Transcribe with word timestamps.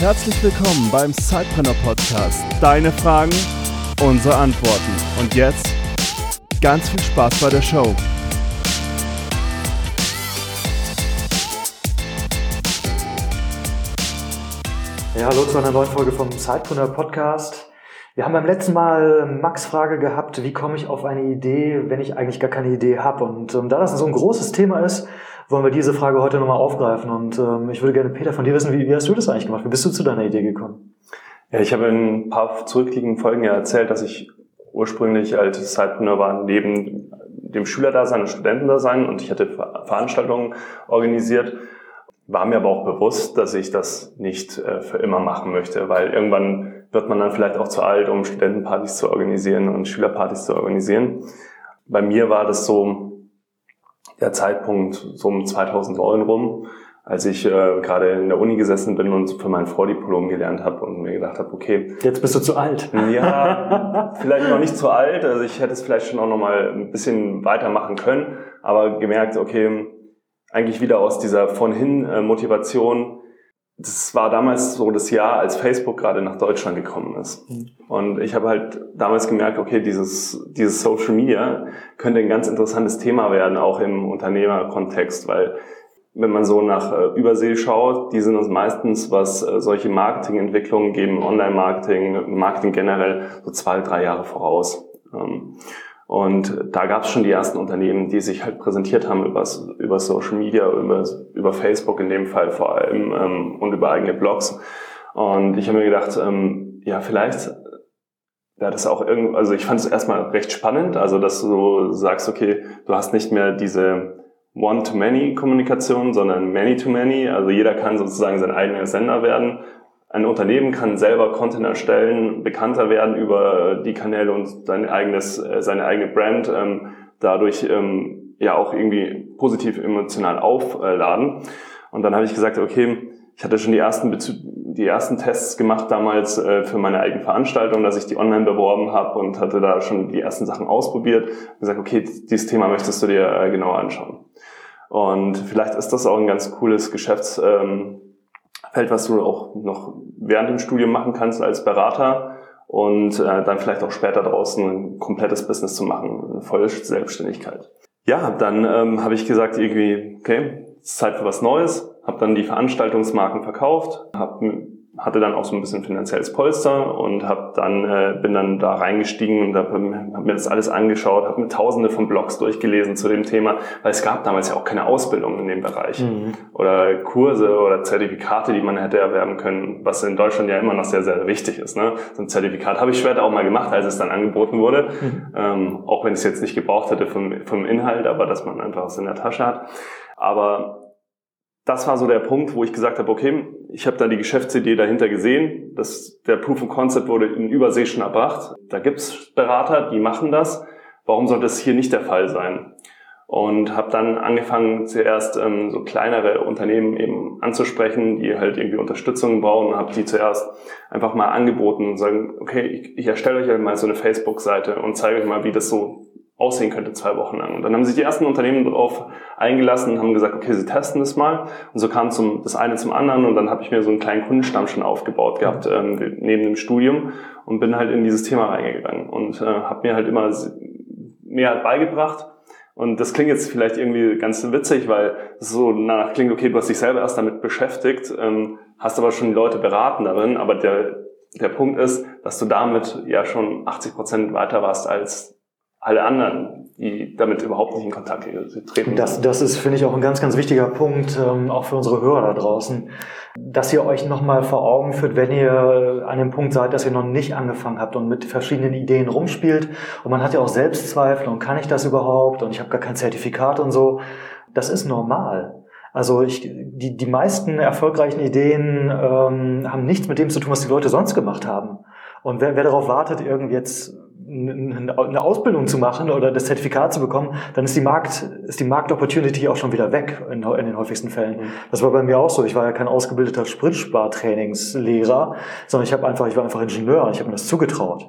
Herzlich 0.00 0.42
willkommen 0.42 0.88
beim 0.90 1.12
Sidepreneur 1.12 1.74
Podcast. 1.84 2.42
Deine 2.58 2.90
Fragen, 2.90 3.32
unsere 4.02 4.34
Antworten. 4.34 4.92
Und 5.20 5.34
jetzt 5.34 5.68
ganz 6.62 6.88
viel 6.88 7.00
Spaß 7.00 7.38
bei 7.38 7.50
der 7.50 7.60
Show. 7.60 7.94
Ja, 15.18 15.26
hallo 15.26 15.44
zu 15.44 15.58
einer 15.58 15.70
neuen 15.70 15.88
Folge 15.88 16.12
vom 16.12 16.32
Sidepreneur 16.32 16.94
Podcast. 16.94 17.70
Wir 18.14 18.24
haben 18.24 18.32
beim 18.32 18.46
letzten 18.46 18.72
Mal 18.72 19.26
Max 19.26 19.66
Frage 19.66 19.98
gehabt, 19.98 20.42
wie 20.42 20.54
komme 20.54 20.76
ich 20.76 20.86
auf 20.86 21.04
eine 21.04 21.24
Idee, 21.24 21.82
wenn 21.88 22.00
ich 22.00 22.16
eigentlich 22.16 22.40
gar 22.40 22.48
keine 22.48 22.68
Idee 22.74 23.00
habe. 23.00 23.24
Und 23.24 23.54
ähm, 23.54 23.68
da 23.68 23.78
das 23.78 23.98
so 23.98 24.06
ein 24.06 24.12
großes 24.12 24.52
Thema 24.52 24.80
ist, 24.80 25.08
wollen 25.50 25.64
wir 25.64 25.70
diese 25.70 25.92
Frage 25.92 26.22
heute 26.22 26.38
nochmal 26.38 26.58
aufgreifen. 26.58 27.10
Und 27.10 27.38
ähm, 27.38 27.70
ich 27.70 27.82
würde 27.82 27.92
gerne, 27.92 28.10
Peter, 28.10 28.32
von 28.32 28.44
dir 28.44 28.54
wissen, 28.54 28.72
wie, 28.72 28.86
wie 28.86 28.94
hast 28.94 29.08
du 29.08 29.14
das 29.14 29.28
eigentlich 29.28 29.46
gemacht? 29.46 29.64
Wie 29.64 29.68
bist 29.68 29.84
du 29.84 29.90
zu 29.90 30.02
deiner 30.02 30.24
Idee 30.24 30.42
gekommen? 30.42 30.94
Ja, 31.50 31.60
ich 31.60 31.72
habe 31.72 31.86
in 31.86 32.26
ein 32.26 32.30
paar 32.30 32.66
zurückliegenden 32.66 33.18
Folgen 33.18 33.42
ja 33.42 33.52
erzählt, 33.52 33.90
dass 33.90 34.02
ich 34.02 34.30
ursprünglich 34.72 35.36
als 35.36 35.74
Sidepreneur 35.74 36.18
war 36.18 36.44
neben 36.44 37.10
dem 37.28 37.66
Schülerdasein 37.66 38.20
und 38.20 38.28
Studentendasein 38.28 39.08
und 39.08 39.20
ich 39.20 39.30
hatte 39.32 39.46
Veranstaltungen 39.84 40.54
organisiert, 40.86 41.56
war 42.28 42.46
mir 42.46 42.58
aber 42.58 42.68
auch 42.68 42.84
bewusst, 42.84 43.36
dass 43.36 43.54
ich 43.54 43.72
das 43.72 44.14
nicht 44.18 44.56
äh, 44.58 44.80
für 44.80 44.98
immer 44.98 45.18
machen 45.18 45.50
möchte, 45.50 45.88
weil 45.88 46.12
irgendwann 46.12 46.84
wird 46.92 47.08
man 47.08 47.18
dann 47.18 47.32
vielleicht 47.32 47.56
auch 47.56 47.66
zu 47.66 47.82
alt, 47.82 48.08
um 48.08 48.24
Studentenpartys 48.24 48.98
zu 48.98 49.10
organisieren 49.10 49.68
und 49.68 49.88
Schülerpartys 49.88 50.46
zu 50.46 50.54
organisieren. 50.54 51.24
Bei 51.86 52.02
mir 52.02 52.30
war 52.30 52.46
das 52.46 52.66
so, 52.66 53.09
der 54.20 54.32
Zeitpunkt 54.32 54.94
so 54.94 55.28
um 55.28 55.46
2009 55.46 56.22
rum, 56.22 56.66
als 57.04 57.26
ich 57.26 57.46
äh, 57.46 57.80
gerade 57.80 58.10
in 58.10 58.28
der 58.28 58.38
Uni 58.38 58.56
gesessen 58.56 58.94
bin 58.96 59.12
und 59.12 59.40
für 59.40 59.48
mein 59.48 59.66
Vordiplom 59.66 60.28
gelernt 60.28 60.62
habe 60.62 60.84
und 60.84 61.02
mir 61.02 61.12
gedacht 61.12 61.38
habe, 61.38 61.52
okay. 61.52 61.96
Jetzt 62.02 62.20
bist 62.20 62.34
du 62.34 62.40
zu 62.40 62.56
alt. 62.56 62.90
Ja, 63.12 64.12
vielleicht 64.20 64.48
noch 64.48 64.58
nicht 64.58 64.76
zu 64.76 64.90
alt. 64.90 65.24
Also 65.24 65.42
ich 65.42 65.60
hätte 65.60 65.72
es 65.72 65.82
vielleicht 65.82 66.06
schon 66.06 66.20
auch 66.20 66.28
noch 66.28 66.36
mal 66.36 66.70
ein 66.72 66.90
bisschen 66.90 67.44
weitermachen 67.44 67.96
können, 67.96 68.38
aber 68.62 68.98
gemerkt, 68.98 69.36
okay, 69.36 69.86
eigentlich 70.52 70.80
wieder 70.80 70.98
aus 70.98 71.18
dieser 71.18 71.48
von 71.48 71.72
hin 71.72 72.04
äh, 72.04 72.20
Motivation 72.20 73.20
das 73.82 74.14
war 74.14 74.30
damals 74.30 74.74
so 74.74 74.90
das 74.90 75.10
Jahr, 75.10 75.38
als 75.38 75.56
Facebook 75.56 75.98
gerade 75.98 76.22
nach 76.22 76.36
Deutschland 76.36 76.76
gekommen 76.76 77.18
ist. 77.20 77.48
Mhm. 77.48 77.70
Und 77.88 78.20
ich 78.20 78.34
habe 78.34 78.48
halt 78.48 78.80
damals 78.94 79.28
gemerkt, 79.28 79.58
okay, 79.58 79.80
dieses, 79.80 80.46
dieses 80.52 80.82
Social 80.82 81.14
Media 81.14 81.66
könnte 81.96 82.20
ein 82.20 82.28
ganz 82.28 82.48
interessantes 82.48 82.98
Thema 82.98 83.30
werden, 83.30 83.56
auch 83.56 83.80
im 83.80 84.10
Unternehmerkontext, 84.10 85.28
weil 85.28 85.56
wenn 86.14 86.30
man 86.30 86.44
so 86.44 86.60
nach 86.60 86.92
äh, 86.92 87.18
Übersee 87.18 87.56
schaut, 87.56 88.12
die 88.12 88.20
sind 88.20 88.36
uns 88.36 88.48
meistens, 88.48 89.10
was 89.10 89.42
äh, 89.42 89.60
solche 89.60 89.88
Marketingentwicklungen 89.88 90.92
geben, 90.92 91.22
Online-Marketing, 91.22 92.36
Marketing 92.36 92.72
generell, 92.72 93.26
so 93.44 93.50
zwei, 93.52 93.80
drei 93.80 94.02
Jahre 94.02 94.24
voraus. 94.24 94.84
Ähm, 95.14 95.56
und 96.10 96.74
da 96.74 96.86
gab 96.86 97.04
es 97.04 97.10
schon 97.10 97.22
die 97.22 97.30
ersten 97.30 97.56
Unternehmen, 97.56 98.08
die 98.08 98.20
sich 98.20 98.44
halt 98.44 98.58
präsentiert 98.58 99.08
haben 99.08 99.24
über, 99.24 99.44
über 99.78 100.00
Social 100.00 100.36
Media, 100.36 100.68
über, 100.68 101.04
über 101.34 101.52
Facebook 101.52 102.00
in 102.00 102.08
dem 102.08 102.26
Fall 102.26 102.50
vor 102.50 102.74
allem 102.74 103.12
ähm, 103.12 103.56
und 103.60 103.72
über 103.72 103.92
eigene 103.92 104.12
Blogs. 104.12 104.58
Und 105.14 105.56
ich 105.56 105.68
habe 105.68 105.78
mir 105.78 105.84
gedacht, 105.84 106.18
ähm, 106.20 106.82
ja, 106.84 106.98
vielleicht 107.00 107.52
wäre 108.56 108.72
das 108.72 108.88
auch 108.88 109.06
irgendwie, 109.06 109.36
also 109.36 109.54
ich 109.54 109.64
fand 109.64 109.78
es 109.78 109.86
erstmal 109.86 110.22
recht 110.30 110.50
spannend, 110.50 110.96
also 110.96 111.20
dass 111.20 111.42
du 111.42 111.92
sagst, 111.92 112.28
okay, 112.28 112.64
du 112.86 112.92
hast 112.92 113.14
nicht 113.14 113.30
mehr 113.30 113.52
diese 113.52 114.18
One-to-Many-Kommunikation, 114.56 116.12
sondern 116.12 116.52
Many-to-Many, 116.52 117.28
also 117.28 117.50
jeder 117.50 117.74
kann 117.74 117.98
sozusagen 117.98 118.40
sein 118.40 118.50
eigener 118.50 118.84
Sender 118.84 119.22
werden 119.22 119.60
ein 120.12 120.26
Unternehmen 120.26 120.72
kann 120.72 120.98
selber 120.98 121.30
Content 121.30 121.64
erstellen, 121.64 122.42
bekannter 122.42 122.90
werden 122.90 123.14
über 123.14 123.76
die 123.84 123.94
Kanäle 123.94 124.32
und 124.32 124.66
sein 124.66 124.88
eigenes, 124.88 125.38
äh, 125.38 125.62
seine 125.62 125.84
eigene 125.84 126.08
Brand, 126.08 126.48
ähm, 126.54 126.94
dadurch 127.20 127.64
ähm, 127.68 128.34
ja 128.40 128.56
auch 128.56 128.74
irgendwie 128.74 129.28
positiv 129.38 129.78
emotional 129.78 130.40
aufladen. 130.40 131.42
Und 131.92 132.02
dann 132.02 132.14
habe 132.14 132.24
ich 132.24 132.34
gesagt, 132.34 132.58
okay, 132.58 133.10
ich 133.36 133.44
hatte 133.44 133.56
schon 133.56 133.72
die 133.72 133.78
ersten, 133.78 134.18
die 134.74 134.84
ersten 134.84 135.16
Tests 135.16 135.56
gemacht 135.56 135.90
damals 135.92 136.38
äh, 136.38 136.64
für 136.64 136.78
meine 136.78 136.98
eigene 136.98 137.22
Veranstaltung, 137.22 137.84
dass 137.84 137.96
ich 137.96 138.06
die 138.06 138.16
online 138.16 138.44
beworben 138.44 138.92
habe 138.92 139.16
und 139.16 139.38
hatte 139.38 139.60
da 139.60 139.80
schon 139.80 140.08
die 140.08 140.20
ersten 140.20 140.44
Sachen 140.44 140.66
ausprobiert. 140.66 141.28
Und 141.28 141.60
gesagt, 141.60 141.78
okay, 141.78 142.00
dieses 142.02 142.46
Thema 142.48 142.66
möchtest 142.66 143.00
du 143.00 143.06
dir 143.06 143.32
äh, 143.32 143.50
genauer 143.50 143.78
anschauen. 143.78 144.24
Und 144.88 145.38
vielleicht 145.38 145.76
ist 145.76 145.90
das 145.90 146.04
auch 146.04 146.18
ein 146.18 146.26
ganz 146.26 146.50
cooles 146.50 146.90
Geschäfts, 146.90 147.40
ähm, 147.42 148.00
Feld, 148.72 148.90
was 148.90 149.06
du 149.06 149.20
auch 149.20 149.54
noch 149.54 149.94
während 150.18 150.48
dem 150.48 150.58
Studium 150.58 150.90
machen 150.90 151.12
kannst 151.12 151.42
als 151.42 151.64
Berater 151.64 152.36
und 152.66 153.18
äh, 153.18 153.44
dann 153.44 153.58
vielleicht 153.58 153.82
auch 153.82 153.90
später 153.90 154.22
draußen 154.22 154.64
ein 154.64 154.98
komplettes 154.98 155.46
Business 155.46 155.74
zu 155.74 155.84
machen, 155.84 156.22
eine 156.30 156.40
volle 156.40 156.68
Selbstständigkeit. 156.68 157.68
Ja, 158.06 158.30
dann 158.30 158.64
ähm, 158.64 159.04
habe 159.04 159.14
ich 159.14 159.26
gesagt, 159.26 159.58
irgendwie, 159.58 160.16
okay, 160.20 160.66
es 160.80 160.90
ist 160.90 160.98
Zeit 160.98 161.16
für 161.16 161.24
was 161.24 161.42
Neues, 161.42 161.94
habe 162.04 162.18
dann 162.18 162.34
die 162.34 162.44
Veranstaltungsmarken 162.44 163.42
verkauft, 163.42 164.06
habe 164.14 164.66
hatte 165.00 165.18
dann 165.18 165.34
auch 165.34 165.44
so 165.44 165.56
ein 165.56 165.60
bisschen 165.60 165.82
finanzielles 165.82 166.32
Polster 166.32 166.98
und 166.98 167.26
hab 167.26 167.54
dann 167.54 167.84
äh, 167.84 168.18
bin 168.20 168.34
dann 168.34 168.58
da 168.58 168.74
reingestiegen 168.74 169.48
und 169.48 169.56
habe 169.56 169.72
hab 170.14 170.24
mir 170.24 170.32
das 170.32 170.46
alles 170.46 170.68
angeschaut, 170.68 171.24
habe 171.24 171.40
mir 171.40 171.48
Tausende 171.48 171.88
von 171.88 172.06
Blogs 172.06 172.38
durchgelesen 172.38 172.96
zu 172.96 173.08
dem 173.08 173.22
Thema, 173.22 173.56
weil 173.82 173.90
es 173.90 174.02
gab 174.02 174.24
damals 174.24 174.50
ja 174.50 174.56
auch 174.56 174.64
keine 174.64 174.86
Ausbildung 174.86 175.38
in 175.38 175.48
dem 175.48 175.62
Bereich 175.62 176.00
mhm. 176.02 176.32
oder 176.52 176.94
Kurse 177.02 177.58
oder 177.58 177.82
Zertifikate, 177.82 178.52
die 178.52 178.60
man 178.60 178.76
hätte 178.76 178.98
erwerben 178.98 179.36
können, 179.36 179.80
was 179.84 180.04
in 180.04 180.16
Deutschland 180.16 180.50
ja 180.50 180.58
immer 180.58 180.74
noch 180.74 180.84
sehr 180.84 181.02
sehr 181.02 181.26
wichtig 181.26 181.58
ist. 181.58 181.76
Ne? 181.76 181.94
So 182.12 182.22
ein 182.22 182.28
Zertifikat 182.28 182.80
habe 182.80 182.90
ich 182.90 183.00
später 183.00 183.22
auch 183.22 183.30
mal 183.30 183.44
gemacht, 183.44 183.72
als 183.72 183.86
es 183.86 183.98
dann 183.98 184.10
angeboten 184.10 184.58
wurde, 184.58 184.90
mhm. 185.00 185.34
ähm, 185.34 185.84
auch 185.86 186.04
wenn 186.04 186.12
ich 186.12 186.18
es 186.18 186.24
jetzt 186.24 186.42
nicht 186.42 186.54
gebraucht 186.54 186.90
hätte 186.90 187.06
vom, 187.06 187.46
vom 187.46 187.64
Inhalt, 187.64 188.06
aber 188.06 188.26
dass 188.26 188.44
man 188.44 188.60
einfach 188.60 188.86
es 188.86 188.98
in 188.98 189.06
der 189.06 189.14
Tasche 189.14 189.46
hat. 189.46 189.66
Aber 190.16 190.89
das 191.70 191.86
war 191.86 191.96
so 191.96 192.08
der 192.08 192.18
Punkt, 192.18 192.56
wo 192.56 192.64
ich 192.64 192.72
gesagt 192.72 192.98
habe, 192.98 193.12
okay, 193.12 193.46
ich 193.72 193.86
habe 193.86 193.96
da 193.96 194.08
die 194.08 194.16
Geschäftsidee 194.16 194.74
dahinter 194.74 195.08
gesehen. 195.08 195.72
dass 195.76 196.20
der 196.22 196.36
Proof 196.36 196.62
of 196.62 196.68
Concept 196.68 197.06
wurde 197.06 197.26
in 197.26 197.48
Übersee 197.48 197.86
schon 197.86 198.02
erbracht. 198.02 198.56
Da 198.68 198.80
gibt's 198.80 199.32
Berater, 199.34 199.88
die 199.90 200.00
machen 200.00 200.32
das. 200.32 200.66
Warum 201.06 201.28
sollte 201.28 201.46
es 201.46 201.60
hier 201.60 201.74
nicht 201.74 201.92
der 201.92 202.00
Fall 202.00 202.28
sein? 202.28 202.74
Und 203.28 203.76
habe 203.76 203.92
dann 203.92 204.18
angefangen, 204.18 204.88
zuerst 204.88 205.36
ähm, 205.36 205.70
so 205.70 205.84
kleinere 205.84 206.40
Unternehmen 206.40 206.96
eben 206.96 207.38
anzusprechen, 207.40 208.18
die 208.18 208.36
halt 208.36 208.56
irgendwie 208.56 208.78
Unterstützung 208.78 209.40
brauchen. 209.40 209.68
Und 209.68 209.76
habe 209.76 209.92
die 209.92 210.04
zuerst 210.04 210.50
einfach 210.90 211.14
mal 211.14 211.28
angeboten 211.28 211.90
und 211.90 211.98
sagen, 211.98 212.34
okay, 212.40 212.66
ich, 212.66 212.98
ich 212.98 213.06
erstelle 213.06 213.38
euch 213.38 213.48
halt 213.48 213.60
mal 213.60 213.76
so 213.76 213.86
eine 213.86 213.94
Facebook-Seite 213.94 214.82
und 214.82 214.96
zeige 214.96 215.20
euch 215.20 215.26
mal, 215.26 215.44
wie 215.44 215.52
das 215.52 215.68
so 215.68 216.09
aussehen 216.40 216.70
könnte 216.70 216.92
zwei 216.94 217.16
Wochen 217.16 217.36
lang. 217.36 217.54
Und 217.54 217.62
dann 217.62 217.74
haben 217.74 217.84
sich 217.84 217.94
die 217.94 218.02
ersten 218.02 218.24
Unternehmen 218.24 218.64
darauf 218.64 219.06
eingelassen 219.36 219.92
und 219.92 219.98
haben 219.98 220.14
gesagt, 220.14 220.34
okay, 220.34 220.54
sie 220.54 220.64
testen 220.64 221.00
das 221.00 221.14
mal. 221.14 221.46
Und 221.72 221.80
so 221.80 221.88
kam 221.88 222.10
zum, 222.10 222.42
das 222.42 222.56
eine 222.56 222.76
zum 222.76 222.92
anderen 222.92 223.26
und 223.26 223.34
dann 223.34 223.50
habe 223.50 223.62
ich 223.62 223.70
mir 223.70 223.82
so 223.82 223.90
einen 223.90 224.00
kleinen 224.00 224.26
Kundenstamm 224.26 224.66
schon 224.66 224.82
aufgebaut 224.82 225.38
gehabt 225.38 225.68
ähm, 225.70 225.96
neben 226.18 226.42
dem 226.42 226.56
Studium 226.56 227.12
und 227.44 227.60
bin 227.60 227.76
halt 227.76 227.90
in 227.90 228.04
dieses 228.04 228.22
Thema 228.22 228.46
reingegangen 228.46 229.10
und 229.10 229.40
äh, 229.42 229.44
habe 229.44 229.86
mir 229.86 229.94
halt 229.94 230.08
immer 230.08 230.30
mehr 231.22 231.56
beigebracht. 231.56 232.26
Und 232.74 232.98
das 232.98 233.12
klingt 233.12 233.28
jetzt 233.28 233.50
vielleicht 233.50 233.76
irgendwie 233.76 234.16
ganz 234.16 234.50
witzig, 234.50 234.88
weil 234.88 235.14
es 235.38 235.50
so 235.50 235.72
danach 235.72 236.14
klingt, 236.14 236.32
okay, 236.32 236.48
du 236.48 236.56
hast 236.56 236.70
dich 236.70 236.78
selber 236.78 237.00
erst 237.00 237.18
damit 237.18 237.42
beschäftigt, 237.42 238.10
ähm, 238.18 238.58
hast 238.78 238.98
aber 238.98 239.12
schon 239.12 239.28
die 239.28 239.34
Leute 239.34 239.58
beraten 239.58 240.04
darin, 240.04 240.38
aber 240.38 240.54
der, 240.54 241.04
der 241.38 241.50
Punkt 241.50 241.78
ist, 241.78 242.06
dass 242.24 242.38
du 242.38 242.46
damit 242.46 243.02
ja 243.06 243.26
schon 243.26 243.68
80 243.68 243.94
Prozent 243.94 244.32
weiter 244.32 244.62
warst 244.62 244.88
als 244.88 245.39
alle 245.80 246.02
anderen, 246.04 246.70
die 246.76 247.16
damit 247.16 247.42
überhaupt 247.42 247.74
nicht 247.74 247.84
in 247.84 247.90
Kontakt 247.90 248.28
treten. 248.66 248.96
Das, 248.96 249.20
das 249.22 249.40
ist, 249.40 249.56
finde 249.56 249.78
ich, 249.78 249.84
auch 249.86 249.94
ein 249.94 250.02
ganz, 250.02 250.20
ganz 250.20 250.36
wichtiger 250.36 250.66
Punkt, 250.66 251.18
ähm, 251.18 251.50
auch 251.50 251.64
für 251.64 251.76
unsere 251.76 252.02
Hörer 252.02 252.20
da 252.20 252.34
draußen, 252.34 252.90
dass 253.38 253.72
ihr 253.72 253.84
euch 253.84 254.06
nochmal 254.06 254.42
vor 254.42 254.62
Augen 254.62 254.92
führt, 254.92 255.16
wenn 255.16 255.32
ihr 255.32 256.04
an 256.06 256.18
dem 256.18 256.30
Punkt 256.30 256.52
seid, 256.52 256.74
dass 256.74 256.84
ihr 256.84 256.90
noch 256.90 257.04
nicht 257.04 257.34
angefangen 257.34 257.80
habt 257.80 257.96
und 257.96 258.08
mit 258.08 258.26
verschiedenen 258.26 258.74
Ideen 258.74 259.08
rumspielt. 259.08 259.70
Und 260.04 260.10
man 260.10 260.22
hat 260.22 260.34
ja 260.34 260.40
auch 260.40 260.48
Selbstzweifel 260.48 261.28
und 261.28 261.38
kann 261.38 261.58
ich 261.58 261.66
das 261.66 261.86
überhaupt 261.86 262.42
und 262.42 262.50
ich 262.50 262.60
habe 262.60 262.68
gar 262.68 262.80
kein 262.80 262.96
Zertifikat 262.96 263.58
und 263.58 263.72
so. 263.72 264.00
Das 264.52 264.68
ist 264.68 264.84
normal. 264.84 265.64
Also 265.92 266.22
ich, 266.22 266.42
die, 266.42 266.96
die 266.96 267.06
meisten 267.06 267.58
erfolgreichen 267.58 268.20
Ideen 268.20 268.90
ähm, 268.90 269.72
haben 269.72 269.84
nichts 269.86 270.08
mit 270.08 270.18
dem 270.18 270.28
zu 270.28 270.40
tun, 270.40 270.50
was 270.50 270.60
die 270.60 270.68
Leute 270.68 270.88
sonst 270.88 271.14
gemacht 271.14 271.46
haben. 271.46 271.78
Und 272.22 272.40
wer, 272.40 272.54
wer 272.54 272.64
darauf 272.64 272.86
wartet, 272.86 273.20
irgendwie 273.20 273.54
jetzt 273.54 273.96
eine 274.30 275.20
Ausbildung 275.20 275.66
zu 275.66 275.78
machen 275.78 276.10
oder 276.10 276.30
das 276.30 276.44
Zertifikat 276.44 276.94
zu 276.94 277.00
bekommen, 277.00 277.34
dann 277.54 277.64
ist 277.64 277.74
die 277.74 277.80
Markt, 277.80 278.22
ist 278.44 278.60
die 278.60 278.64
Markt-Opportunity 278.64 279.48
auch 279.48 279.56
schon 279.56 279.72
wieder 279.72 279.90
weg 279.90 280.22
in, 280.30 280.44
in, 280.44 280.66
den 280.66 280.76
häufigsten 280.76 281.10
Fällen. 281.10 281.38
Mhm. 281.38 281.46
Das 281.70 281.82
war 281.82 281.90
bei 281.90 282.02
mir 282.02 282.18
auch 282.18 282.30
so. 282.30 282.44
Ich 282.44 282.54
war 282.54 282.64
ja 282.64 282.72
kein 282.72 282.86
ausgebildeter 282.86 283.44
Sprintspartrainingslehrer, 283.44 285.34
sondern 285.66 285.84
ich 285.84 285.92
habe 285.92 286.06
einfach, 286.06 286.28
ich 286.28 286.36
war 286.36 286.44
einfach 286.44 286.62
Ingenieur 286.62 287.10
ich 287.10 287.18
habe 287.18 287.28
mir 287.28 287.36
das 287.36 287.48
zugetraut. 287.48 288.08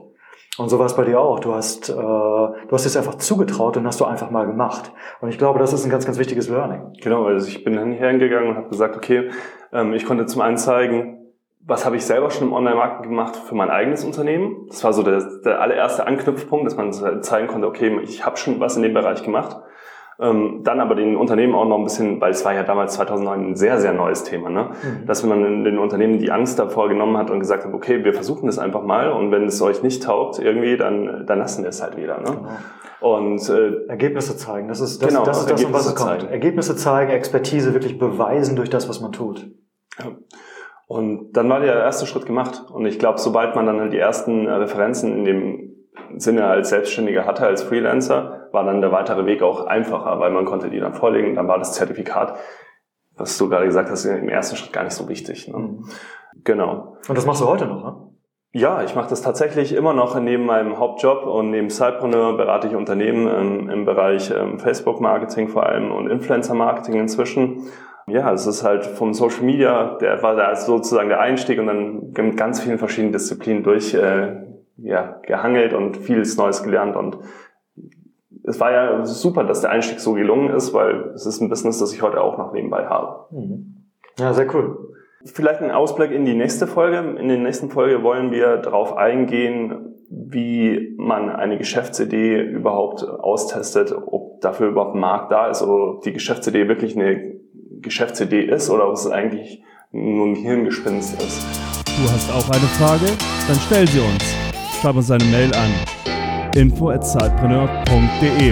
Und 0.57 0.69
so 0.69 0.77
war 0.77 0.85
es 0.85 0.95
bei 0.95 1.05
dir 1.05 1.19
auch. 1.19 1.39
Du 1.39 1.55
hast, 1.55 1.89
äh, 1.89 1.93
du 1.93 2.69
hast 2.71 2.85
es 2.85 2.97
einfach 2.97 3.15
zugetraut 3.15 3.77
und 3.77 3.87
hast 3.87 3.99
du 3.99 4.05
einfach 4.05 4.29
mal 4.29 4.45
gemacht. 4.45 4.91
Und 5.21 5.29
ich 5.29 5.37
glaube, 5.37 5.59
das 5.59 5.73
ist 5.73 5.85
ein 5.85 5.89
ganz, 5.89 6.05
ganz 6.05 6.19
wichtiges 6.19 6.49
Learning. 6.49 6.93
Genau, 7.01 7.25
also 7.25 7.47
ich 7.47 7.63
bin 7.63 7.77
hingegangen 7.77 8.49
und 8.49 8.57
habe 8.57 8.69
gesagt, 8.69 8.95
okay, 8.95 9.29
ähm, 9.71 9.93
ich 9.93 10.05
konnte 10.05 10.25
zum 10.25 10.41
einen 10.41 10.57
zeigen, 10.57 11.20
was 11.71 11.85
habe 11.85 11.95
ich 11.95 12.05
selber 12.05 12.29
schon 12.29 12.49
im 12.49 12.53
Online-Marketing 12.53 13.09
gemacht 13.09 13.35
für 13.35 13.55
mein 13.55 13.71
eigenes 13.71 14.03
Unternehmen. 14.03 14.67
Das 14.67 14.83
war 14.83 14.93
so 14.93 15.01
der, 15.01 15.23
der 15.43 15.61
allererste 15.61 16.05
Anknüpfpunkt, 16.05 16.67
dass 16.67 16.75
man 16.75 17.23
zeigen 17.23 17.47
konnte, 17.47 17.67
okay, 17.67 17.99
ich 18.03 18.25
habe 18.25 18.37
schon 18.37 18.59
was 18.59 18.75
in 18.75 18.83
dem 18.83 18.93
Bereich 18.93 19.23
gemacht. 19.23 19.57
Ähm, 20.19 20.59
dann 20.63 20.79
aber 20.79 20.93
den 20.93 21.15
Unternehmen 21.15 21.55
auch 21.55 21.65
noch 21.65 21.79
ein 21.79 21.83
bisschen, 21.83 22.21
weil 22.21 22.31
es 22.31 22.45
war 22.45 22.53
ja 22.53 22.61
damals 22.61 22.93
2009 22.93 23.51
ein 23.51 23.55
sehr, 23.55 23.79
sehr 23.79 23.93
neues 23.93 24.23
Thema, 24.23 24.49
ne? 24.49 24.69
Mhm. 24.83 25.07
dass 25.07 25.23
man 25.23 25.63
den 25.63 25.79
Unternehmen 25.79 26.19
die 26.19 26.29
Angst 26.29 26.59
davor 26.59 26.89
genommen 26.89 27.17
hat 27.17 27.31
und 27.31 27.39
gesagt 27.39 27.65
hat, 27.65 27.73
okay, 27.73 28.03
wir 28.03 28.13
versuchen 28.13 28.45
das 28.45 28.59
einfach 28.59 28.83
mal 28.83 29.11
und 29.11 29.31
wenn 29.31 29.45
es 29.45 29.59
euch 29.63 29.81
nicht 29.81 30.03
taugt 30.03 30.37
irgendwie, 30.37 30.77
dann, 30.77 31.25
dann 31.25 31.39
lassen 31.39 31.63
wir 31.63 31.69
es 31.69 31.81
halt 31.81 31.97
wieder. 31.97 32.19
Ne? 32.19 32.25
Genau. 32.25 32.49
Und 33.15 33.49
äh, 33.49 33.87
Ergebnisse 33.87 34.37
zeigen, 34.37 34.67
das 34.67 34.79
ist 34.79 35.01
das, 35.01 35.09
genau, 35.09 35.25
das, 35.25 35.39
ist 35.39 35.49
das 35.49 35.63
um 35.63 35.73
was 35.73 35.87
es 35.87 35.95
kommt. 35.95 36.29
Ergebnisse 36.29 36.75
zeigen, 36.75 37.09
Expertise 37.09 37.73
wirklich 37.73 37.97
beweisen 37.97 38.55
durch 38.55 38.69
das, 38.69 38.87
was 38.87 39.01
man 39.01 39.11
tut. 39.11 39.47
Ja. 39.97 40.11
Und 40.91 41.31
dann 41.31 41.49
war 41.49 41.61
der 41.61 41.73
erste 41.73 42.05
Schritt 42.05 42.25
gemacht. 42.25 42.65
Und 42.69 42.85
ich 42.85 42.99
glaube, 42.99 43.17
sobald 43.17 43.55
man 43.55 43.65
dann 43.65 43.91
die 43.91 43.97
ersten 43.97 44.45
Referenzen 44.45 45.15
in 45.15 45.23
dem 45.23 45.71
Sinne 46.17 46.45
als 46.45 46.67
Selbstständiger 46.67 47.25
hatte, 47.25 47.45
als 47.45 47.63
Freelancer, 47.63 48.49
war 48.51 48.65
dann 48.65 48.81
der 48.81 48.91
weitere 48.91 49.25
Weg 49.25 49.41
auch 49.41 49.65
einfacher, 49.65 50.19
weil 50.19 50.31
man 50.31 50.43
konnte 50.43 50.69
die 50.69 50.81
dann 50.81 50.93
vorlegen. 50.93 51.33
Dann 51.35 51.47
war 51.47 51.57
das 51.59 51.71
Zertifikat, 51.73 52.37
was 53.15 53.37
du 53.37 53.47
gerade 53.47 53.65
gesagt 53.65 53.89
hast, 53.89 54.03
im 54.03 54.27
ersten 54.27 54.57
Schritt 54.57 54.73
gar 54.73 54.83
nicht 54.83 54.93
so 54.93 55.07
wichtig. 55.07 55.47
Ne? 55.47 55.57
Mhm. 55.57 55.85
Genau. 56.43 56.97
Und 57.07 57.17
das 57.17 57.25
machst 57.25 57.41
du 57.41 57.47
heute 57.47 57.67
noch, 57.67 57.83
ne? 57.83 58.11
Ja, 58.53 58.83
ich 58.83 58.95
mache 58.95 59.09
das 59.09 59.21
tatsächlich 59.21 59.73
immer 59.73 59.93
noch 59.93 60.19
neben 60.19 60.45
meinem 60.45 60.77
Hauptjob 60.77 61.25
und 61.25 61.51
neben 61.51 61.69
Sidepreneur 61.69 62.35
berate 62.35 62.67
ich 62.67 62.75
Unternehmen 62.75 63.25
ähm, 63.25 63.69
im 63.69 63.85
Bereich 63.85 64.29
ähm, 64.29 64.59
Facebook-Marketing 64.59 65.47
vor 65.47 65.67
allem 65.67 65.89
und 65.89 66.09
Influencer-Marketing 66.09 66.95
inzwischen. 66.95 67.67
Ja, 68.07 68.31
es 68.33 68.47
ist 68.47 68.63
halt 68.63 68.85
vom 68.85 69.13
Social 69.13 69.43
Media, 69.43 69.97
der 69.99 70.21
war 70.23 70.35
da 70.35 70.55
sozusagen 70.55 71.09
der 71.09 71.19
Einstieg 71.19 71.59
und 71.59 71.67
dann 71.67 72.11
mit 72.11 72.37
ganz 72.37 72.61
vielen 72.61 72.77
verschiedenen 72.77 73.13
Disziplinen 73.13 73.63
durch 73.63 73.93
äh, 73.93 74.35
ja, 74.77 75.19
gehangelt 75.23 75.73
und 75.73 75.97
vieles 75.97 76.37
Neues 76.37 76.63
gelernt 76.63 76.95
und 76.95 77.19
es 78.43 78.59
war 78.59 78.71
ja 78.71 79.05
super, 79.05 79.43
dass 79.43 79.61
der 79.61 79.69
Einstieg 79.69 79.99
so 79.99 80.13
gelungen 80.13 80.49
ist, 80.49 80.73
weil 80.73 81.11
es 81.13 81.25
ist 81.25 81.41
ein 81.41 81.49
Business, 81.49 81.79
das 81.79 81.93
ich 81.93 82.01
heute 82.01 82.21
auch 82.21 82.37
noch 82.37 82.53
nebenbei 82.53 82.85
habe. 82.87 83.25
Mhm. 83.31 83.87
Ja, 84.17 84.33
sehr 84.33 84.53
cool. 84.53 84.93
Vielleicht 85.23 85.61
ein 85.61 85.71
Ausblick 85.71 86.11
in 86.11 86.25
die 86.25 86.33
nächste 86.33 86.65
Folge. 86.65 86.97
In 87.19 87.27
der 87.27 87.37
nächsten 87.37 87.69
Folge 87.69 88.01
wollen 88.01 88.31
wir 88.31 88.57
darauf 88.57 88.97
eingehen, 88.97 89.95
wie 90.09 90.95
man 90.97 91.29
eine 91.29 91.57
Geschäftsidee 91.57 92.41
überhaupt 92.41 93.07
austestet, 93.07 93.93
ob 93.93 94.41
dafür 94.41 94.69
überhaupt 94.69 94.95
ein 94.95 94.99
Markt 94.99 95.31
da 95.31 95.47
ist 95.47 95.61
oder 95.61 95.95
ob 95.95 96.01
die 96.01 96.13
Geschäftsidee 96.13 96.67
wirklich 96.67 96.97
eine 96.97 97.30
Geschäftsidee 97.81 98.43
ist 98.43 98.69
oder 98.69 98.87
ob 98.87 98.95
es 98.95 99.07
eigentlich 99.07 99.63
nur 99.91 100.27
ein 100.27 100.35
Hirngespinst 100.35 101.21
ist. 101.21 101.41
Du 101.85 102.11
hast 102.11 102.31
auch 102.31 102.49
eine 102.49 102.67
Frage? 102.77 103.05
Dann 103.47 103.57
stell 103.67 103.87
sie 103.87 103.99
uns 103.99 104.41
schreib 104.81 104.95
uns 104.95 105.11
eine 105.11 105.23
Mail 105.25 105.53
an 105.53 105.71
info@zeitpreneur.de. 106.55 108.51